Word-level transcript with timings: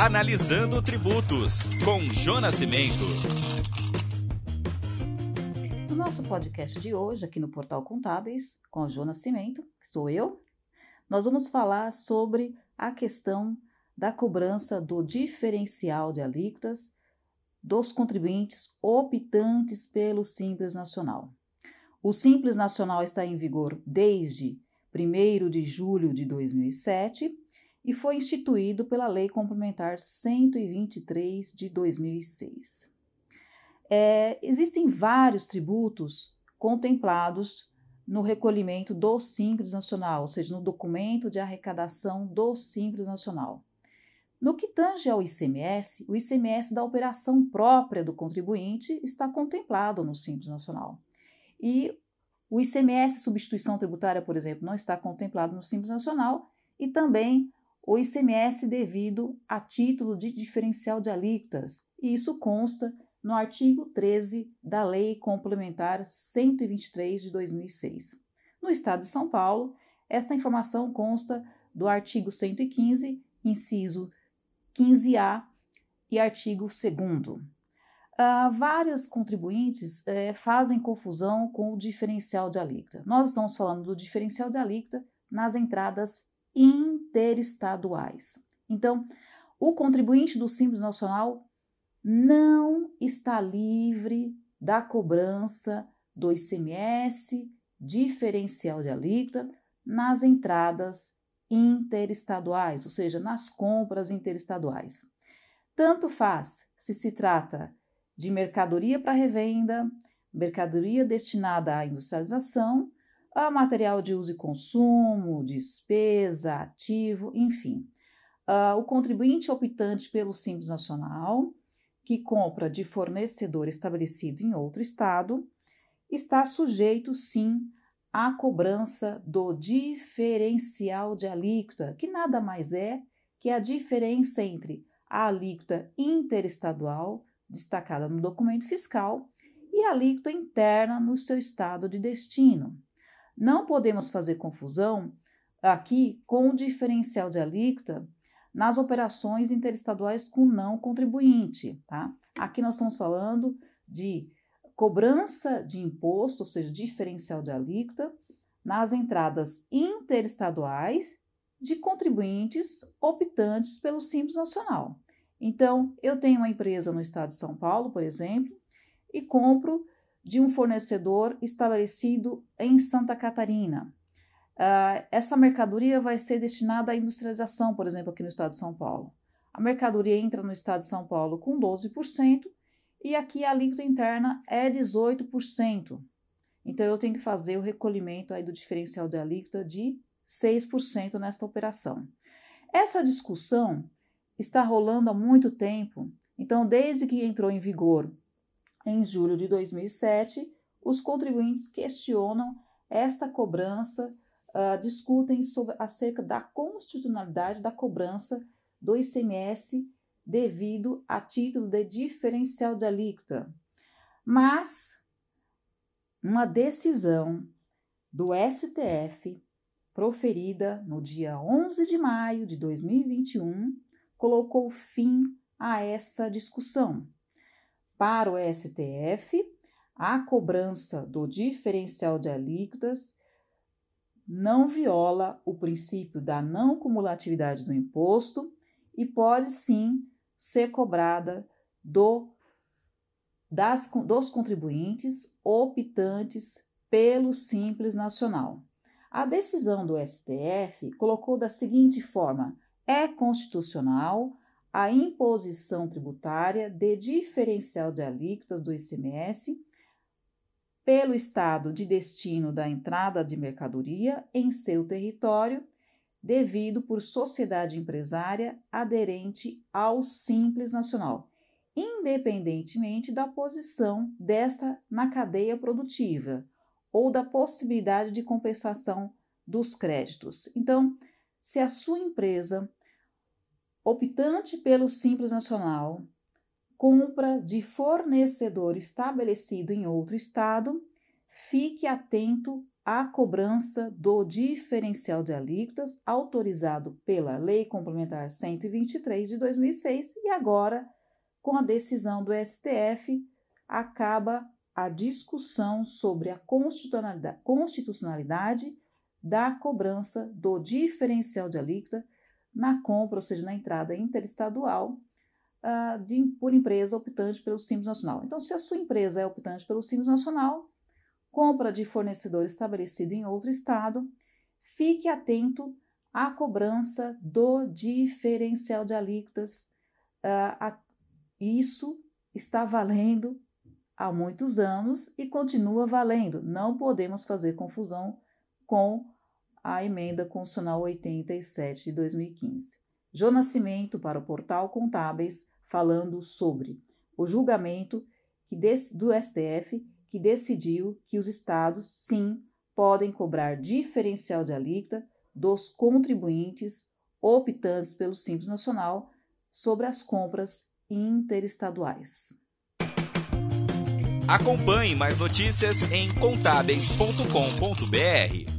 Analisando 0.00 0.80
Tributos, 0.80 1.64
com 1.84 1.98
Jonas 1.98 2.54
Cimento. 2.54 3.02
No 5.90 5.96
nosso 5.96 6.22
podcast 6.22 6.78
de 6.78 6.94
hoje, 6.94 7.24
aqui 7.24 7.40
no 7.40 7.48
Portal 7.48 7.82
Contábeis, 7.82 8.62
com 8.70 8.84
a 8.84 8.88
Jonas 8.88 9.16
Cimento, 9.18 9.60
que 9.80 9.88
sou 9.88 10.08
eu, 10.08 10.40
nós 11.10 11.24
vamos 11.24 11.48
falar 11.48 11.90
sobre 11.90 12.54
a 12.76 12.92
questão 12.92 13.58
da 13.96 14.12
cobrança 14.12 14.80
do 14.80 15.02
diferencial 15.02 16.12
de 16.12 16.20
alíquotas 16.20 16.94
dos 17.60 17.90
contribuintes 17.90 18.78
optantes 18.80 19.84
pelo 19.84 20.24
Simples 20.24 20.74
Nacional. 20.74 21.34
O 22.00 22.12
Simples 22.12 22.54
Nacional 22.54 23.02
está 23.02 23.26
em 23.26 23.36
vigor 23.36 23.76
desde 23.84 24.60
1 24.94 25.50
de 25.50 25.64
julho 25.64 26.14
de 26.14 26.24
2007 26.24 27.36
e 27.88 27.92
foi 27.94 28.16
instituído 28.16 28.84
pela 28.84 29.06
Lei 29.06 29.30
Complementar 29.30 29.98
123 29.98 31.54
de 31.54 31.70
2006. 31.70 32.92
É, 33.88 34.38
existem 34.46 34.86
vários 34.86 35.46
tributos 35.46 36.36
contemplados 36.58 37.66
no 38.06 38.20
recolhimento 38.20 38.92
do 38.92 39.18
Simples 39.18 39.72
Nacional, 39.72 40.20
ou 40.20 40.28
seja, 40.28 40.54
no 40.54 40.62
documento 40.62 41.30
de 41.30 41.38
arrecadação 41.38 42.26
do 42.26 42.54
Simples 42.54 43.06
Nacional. 43.06 43.64
No 44.38 44.54
que 44.54 44.68
tange 44.68 45.08
ao 45.08 45.22
ICMS, 45.22 46.04
o 46.10 46.14
ICMS 46.14 46.74
da 46.74 46.84
operação 46.84 47.48
própria 47.48 48.04
do 48.04 48.12
contribuinte 48.12 49.00
está 49.02 49.26
contemplado 49.26 50.04
no 50.04 50.14
Simples 50.14 50.50
Nacional. 50.50 51.00
E 51.58 51.98
o 52.50 52.60
ICMS 52.60 53.20
substituição 53.20 53.78
tributária, 53.78 54.20
por 54.20 54.36
exemplo, 54.36 54.66
não 54.66 54.74
está 54.74 54.94
contemplado 54.94 55.56
no 55.56 55.62
Simples 55.62 55.88
Nacional 55.88 56.52
e 56.78 56.86
também 56.86 57.50
o 57.88 57.98
ICMS 57.98 58.66
devido 58.66 59.40
a 59.48 59.58
título 59.58 60.14
de 60.14 60.30
diferencial 60.30 61.00
de 61.00 61.08
alíquotas, 61.08 61.86
e 61.98 62.12
isso 62.12 62.38
consta 62.38 62.94
no 63.22 63.32
artigo 63.32 63.86
13 63.86 64.54
da 64.62 64.84
Lei 64.84 65.16
Complementar 65.16 66.04
123 66.04 67.22
de 67.22 67.30
2006. 67.30 68.22
No 68.60 68.68
estado 68.68 69.00
de 69.00 69.06
São 69.06 69.30
Paulo, 69.30 69.74
esta 70.06 70.34
informação 70.34 70.92
consta 70.92 71.42
do 71.74 71.88
artigo 71.88 72.30
115, 72.30 73.24
inciso 73.42 74.10
15A 74.78 75.44
e 76.10 76.18
artigo 76.18 76.66
2 76.66 77.48
Uh, 78.20 78.50
várias 78.50 79.06
contribuintes 79.06 80.04
eh, 80.04 80.34
fazem 80.34 80.80
confusão 80.80 81.48
com 81.52 81.72
o 81.72 81.78
diferencial 81.78 82.50
de 82.50 82.58
alíquota. 82.58 83.00
Nós 83.06 83.28
estamos 83.28 83.56
falando 83.56 83.84
do 83.84 83.94
diferencial 83.94 84.50
de 84.50 84.58
alíquota 84.58 85.06
nas 85.30 85.54
entradas 85.54 86.27
interestaduais. 86.54 88.44
Então, 88.68 89.04
o 89.58 89.74
contribuinte 89.74 90.38
do 90.38 90.48
Simples 90.48 90.80
Nacional 90.80 91.44
não 92.02 92.90
está 93.00 93.40
livre 93.40 94.34
da 94.60 94.82
cobrança 94.82 95.88
do 96.14 96.32
ICMS, 96.32 97.50
diferencial 97.80 98.82
de 98.82 98.88
alíquota, 98.88 99.48
nas 99.84 100.22
entradas 100.22 101.12
interestaduais, 101.50 102.84
ou 102.84 102.90
seja, 102.90 103.18
nas 103.18 103.48
compras 103.48 104.10
interestaduais. 104.10 105.10
Tanto 105.74 106.08
faz 106.08 106.66
se 106.76 106.92
se 106.92 107.12
trata 107.12 107.74
de 108.16 108.30
mercadoria 108.30 109.00
para 109.00 109.12
revenda, 109.12 109.90
mercadoria 110.32 111.04
destinada 111.04 111.78
à 111.78 111.86
industrialização, 111.86 112.90
a 113.46 113.50
material 113.52 114.02
de 114.02 114.14
uso 114.14 114.32
e 114.32 114.36
consumo, 114.36 115.44
despesa, 115.44 116.56
ativo, 116.56 117.30
enfim. 117.34 117.88
Uh, 118.48 118.76
o 118.78 118.84
contribuinte 118.84 119.50
optante 119.50 120.10
pelo 120.10 120.32
Simples 120.32 120.68
Nacional, 120.68 121.52
que 122.04 122.18
compra 122.18 122.68
de 122.68 122.82
fornecedor 122.82 123.68
estabelecido 123.68 124.42
em 124.42 124.54
outro 124.54 124.82
estado, 124.82 125.48
está 126.10 126.44
sujeito, 126.46 127.14
sim, 127.14 127.60
à 128.12 128.32
cobrança 128.32 129.22
do 129.24 129.52
diferencial 129.52 131.14
de 131.14 131.28
alíquota, 131.28 131.94
que 131.96 132.08
nada 132.08 132.40
mais 132.40 132.72
é 132.72 133.00
que 133.38 133.50
a 133.50 133.60
diferença 133.60 134.42
entre 134.42 134.84
a 135.08 135.26
alíquota 135.26 135.92
interestadual 135.96 137.24
destacada 137.48 138.08
no 138.08 138.20
documento 138.20 138.66
fiscal, 138.66 139.28
e 139.72 139.84
a 139.84 139.92
alíquota 139.92 140.32
interna 140.32 140.98
no 140.98 141.16
seu 141.16 141.38
estado 141.38 141.88
de 141.88 142.00
destino. 142.00 142.76
Não 143.38 143.64
podemos 143.64 144.10
fazer 144.10 144.34
confusão 144.34 145.12
aqui 145.62 146.20
com 146.26 146.50
o 146.50 146.56
diferencial 146.56 147.30
de 147.30 147.38
alíquota 147.38 148.04
nas 148.52 148.78
operações 148.78 149.52
interestaduais 149.52 150.28
com 150.28 150.44
não 150.44 150.76
contribuinte, 150.76 151.80
tá? 151.86 152.12
Aqui 152.36 152.60
nós 152.60 152.74
estamos 152.74 152.96
falando 152.96 153.56
de 153.86 154.28
cobrança 154.74 155.62
de 155.62 155.78
imposto, 155.78 156.42
ou 156.42 156.46
seja, 156.46 156.72
diferencial 156.72 157.40
de 157.40 157.52
alíquota, 157.52 158.12
nas 158.64 158.92
entradas 158.92 159.64
interestaduais 159.70 161.16
de 161.60 161.76
contribuintes 161.76 162.80
optantes 163.00 163.78
pelo 163.78 164.00
Simples 164.00 164.34
Nacional. 164.34 164.98
Então, 165.40 165.94
eu 166.02 166.18
tenho 166.18 166.38
uma 166.38 166.48
empresa 166.48 166.92
no 166.92 167.00
estado 167.00 167.28
de 167.28 167.36
São 167.36 167.56
Paulo, 167.56 167.90
por 167.90 168.02
exemplo, 168.02 168.52
e 169.12 169.22
compro 169.22 169.86
de 170.28 170.42
um 170.42 170.50
fornecedor 170.50 171.38
estabelecido 171.40 172.44
em 172.58 172.78
Santa 172.78 173.16
Catarina. 173.16 173.90
Uh, 174.56 175.06
essa 175.10 175.38
mercadoria 175.38 176.02
vai 176.02 176.18
ser 176.18 176.38
destinada 176.38 176.92
à 176.92 176.94
industrialização, 176.94 177.74
por 177.74 177.86
exemplo, 177.86 178.12
aqui 178.12 178.22
no 178.22 178.28
estado 178.28 178.50
de 178.50 178.58
São 178.58 178.74
Paulo. 178.74 179.10
A 179.54 179.58
mercadoria 179.58 180.14
entra 180.18 180.42
no 180.42 180.52
estado 180.52 180.80
de 180.80 180.86
São 180.86 181.06
Paulo 181.06 181.38
com 181.38 181.58
12% 181.58 182.42
e 183.02 183.16
aqui 183.16 183.42
a 183.42 183.52
alíquota 183.52 183.82
interna 183.82 184.42
é 184.46 184.68
18%. 184.68 185.98
Então, 186.62 186.84
eu 186.84 186.98
tenho 186.98 187.14
que 187.14 187.20
fazer 187.20 187.56
o 187.56 187.62
recolhimento 187.62 188.34
aí 188.34 188.42
do 188.42 188.52
diferencial 188.52 189.08
de 189.08 189.16
alíquota 189.16 189.64
de 189.64 189.98
6% 190.26 191.18
nesta 191.18 191.46
operação. 191.46 192.06
Essa 192.70 193.02
discussão 193.02 193.88
está 194.38 194.62
rolando 194.62 195.08
há 195.08 195.14
muito 195.14 195.50
tempo. 195.50 196.12
Então, 196.36 196.66
desde 196.66 197.06
que 197.06 197.24
entrou 197.24 197.50
em 197.50 197.58
vigor 197.58 198.12
em 198.88 199.04
julho 199.04 199.36
de 199.36 199.46
2007, 199.46 200.50
os 200.82 201.00
contribuintes 201.00 201.68
questionam 201.68 202.56
esta 202.88 203.28
cobrança, 203.28 204.16
uh, 204.48 204.80
discutem 204.80 205.44
sobre, 205.44 205.76
acerca 205.78 206.22
da 206.22 206.40
constitucionalidade 206.40 207.60
da 207.60 207.70
cobrança 207.70 208.42
do 208.80 208.96
ICMS 208.96 209.90
devido 210.24 211.04
a 211.06 211.20
título 211.20 211.68
de 211.68 211.84
diferencial 211.84 212.74
de 212.74 212.84
alíquota. 212.84 213.52
Mas 214.24 215.02
uma 216.22 216.44
decisão 216.44 217.46
do 218.12 218.28
STF, 218.34 219.42
proferida 219.92 220.82
no 220.86 221.00
dia 221.02 221.38
11 221.40 221.86
de 221.86 221.98
maio 221.98 222.46
de 222.46 222.56
2021, 222.56 223.76
colocou 224.16 224.70
fim 224.70 225.36
a 225.58 225.82
essa 225.82 226.30
discussão. 226.30 227.06
Para 227.98 228.30
o 228.30 228.38
STF, 228.38 229.44
a 229.96 230.20
cobrança 230.20 231.04
do 231.04 231.26
diferencial 231.26 232.16
de 232.16 232.28
alíquotas 232.28 233.16
não 234.26 234.68
viola 234.68 235.42
o 235.44 235.54
princípio 235.54 236.20
da 236.20 236.40
não 236.40 236.78
cumulatividade 236.78 237.64
do 237.64 237.74
imposto 237.74 238.52
e 238.96 239.04
pode 239.04 239.50
sim 239.50 240.06
ser 240.36 240.68
cobrada 240.68 241.48
do, 241.82 242.32
das, 243.50 243.90
dos 244.06 244.30
contribuintes 244.30 245.36
optantes 245.42 246.64
pelo 246.88 247.34
Simples 247.34 247.96
Nacional. 247.96 248.62
A 249.10 249.26
decisão 249.26 249.84
do 249.84 249.96
STF 249.98 250.92
colocou 250.96 251.36
da 251.36 251.48
seguinte 251.48 252.00
forma: 252.00 252.56
é 252.86 253.08
constitucional 253.08 254.37
a 254.72 254.90
imposição 254.90 255.88
tributária 255.88 256.70
de 256.70 256.96
diferencial 256.96 257.90
de 257.90 258.02
alíquotas 258.02 258.62
do 258.62 258.72
ICMS 258.72 259.60
pelo 260.84 261.14
estado 261.14 261.72
de 261.72 261.84
destino 261.84 262.52
da 262.52 262.68
entrada 262.68 263.22
de 263.22 263.36
mercadoria 263.36 264.24
em 264.32 264.50
seu 264.50 264.86
território, 264.86 265.62
devido 266.22 266.80
por 266.80 267.02
sociedade 267.02 267.78
empresária 267.78 268.58
aderente 268.72 269.62
ao 269.72 270.02
Simples 270.02 270.72
Nacional, 270.72 271.28
independentemente 271.76 273.12
da 273.12 273.28
posição 273.28 274.10
desta 274.18 274.78
na 274.90 275.10
cadeia 275.10 275.56
produtiva 275.56 276.44
ou 276.92 277.10
da 277.10 277.22
possibilidade 277.22 278.10
de 278.10 278.22
compensação 278.22 279.12
dos 279.46 279.74
créditos. 279.74 280.48
Então, 280.56 280.96
se 281.40 281.58
a 281.58 281.68
sua 281.68 281.98
empresa 281.98 282.68
optante 283.88 284.58
pelo 284.58 284.88
Simples 284.88 285.32
Nacional, 285.32 286.06
compra 286.76 287.40
de 287.40 287.60
fornecedor 287.62 288.76
estabelecido 288.76 289.72
em 289.72 289.86
outro 289.86 290.14
estado, 290.14 290.84
fique 291.30 291.86
atento 291.86 292.62
a 292.84 293.06
cobrança 293.06 293.90
do 293.90 294.24
diferencial 294.24 295.22
de 295.22 295.32
alíquotas 295.32 295.98
autorizado 296.04 297.00
pela 297.04 297.38
Lei 297.38 297.64
Complementar 297.64 298.28
123 298.28 299.26
de 299.28 299.38
2006 299.38 300.16
e 300.16 300.28
agora, 300.28 300.86
com 301.40 301.56
a 301.56 301.62
decisão 301.62 302.22
do 302.22 302.32
STF, 302.32 303.24
acaba 303.66 304.46
a 304.74 304.90
discussão 304.90 305.84
sobre 305.84 306.30
a 306.30 306.38
constitucionalidade 306.38 308.76
da 309.22 309.50
cobrança 309.50 310.30
do 310.34 310.58
diferencial 310.58 311.48
de 311.48 311.58
alíquota 311.58 312.04
na 312.58 312.82
compra, 312.82 313.18
ou 313.18 313.22
seja, 313.22 313.44
na 313.44 313.54
entrada 313.54 313.94
interestadual 313.94 314.98
uh, 315.62 316.02
de, 316.04 316.24
por 316.40 316.52
empresa 316.52 316.96
optante 316.96 317.40
pelo 317.40 317.58
Simples 317.58 317.86
Nacional. 317.86 318.22
Então, 318.24 318.40
se 318.40 318.52
a 318.52 318.58
sua 318.58 318.76
empresa 318.76 319.20
é 319.20 319.26
optante 319.26 319.64
pelo 319.64 319.80
Simples 319.80 320.08
Nacional, 320.08 320.68
compra 321.30 321.72
de 321.72 321.84
fornecedor 321.84 322.44
estabelecido 322.44 323.12
em 323.12 323.24
outro 323.24 323.48
estado, 323.48 324.06
fique 324.60 325.06
atento 325.06 325.72
à 326.12 326.32
cobrança 326.32 327.16
do 327.22 327.64
diferencial 327.66 328.84
de 328.84 328.92
alíquotas. 328.92 329.70
Uh, 330.24 330.58
a, 330.58 330.78
isso 331.40 332.02
está 332.34 332.64
valendo 332.64 333.40
há 333.96 334.12
muitos 334.12 334.58
anos 334.58 335.16
e 335.16 335.26
continua 335.26 335.86
valendo. 335.86 336.42
Não 336.42 336.76
podemos 336.76 337.24
fazer 337.24 337.52
confusão 337.52 338.18
com 338.66 339.06
a 339.68 339.84
emenda 339.84 340.24
constitucional 340.24 340.80
87 340.80 341.84
de 341.84 341.92
2015. 341.92 342.78
Jô 343.12 343.30
Nascimento 343.30 343.98
para 343.98 344.18
o 344.18 344.24
portal 344.24 344.70
Contábeis 344.70 345.46
falando 345.64 346.22
sobre 346.22 346.80
o 347.14 347.26
julgamento 347.26 348.02
do 348.94 349.12
STF 349.12 349.86
que 350.08 350.18
decidiu 350.18 350.98
que 351.06 351.18
os 351.18 351.28
estados, 351.28 351.92
sim, 351.92 352.42
podem 352.74 353.12
cobrar 353.12 353.56
diferencial 353.56 354.42
de 354.42 354.54
alíquota 354.54 355.06
dos 355.34 355.68
contribuintes 355.68 356.88
optantes 357.20 357.92
pelo 357.92 358.14
Simples 358.14 358.48
Nacional 358.48 359.10
sobre 359.50 359.84
as 359.84 360.02
compras 360.02 360.70
interestaduais. 360.88 362.32
Acompanhe 364.26 364.94
mais 364.94 365.18
notícias 365.18 365.82
em 365.92 366.08
contábeis.com.br. 366.14 368.57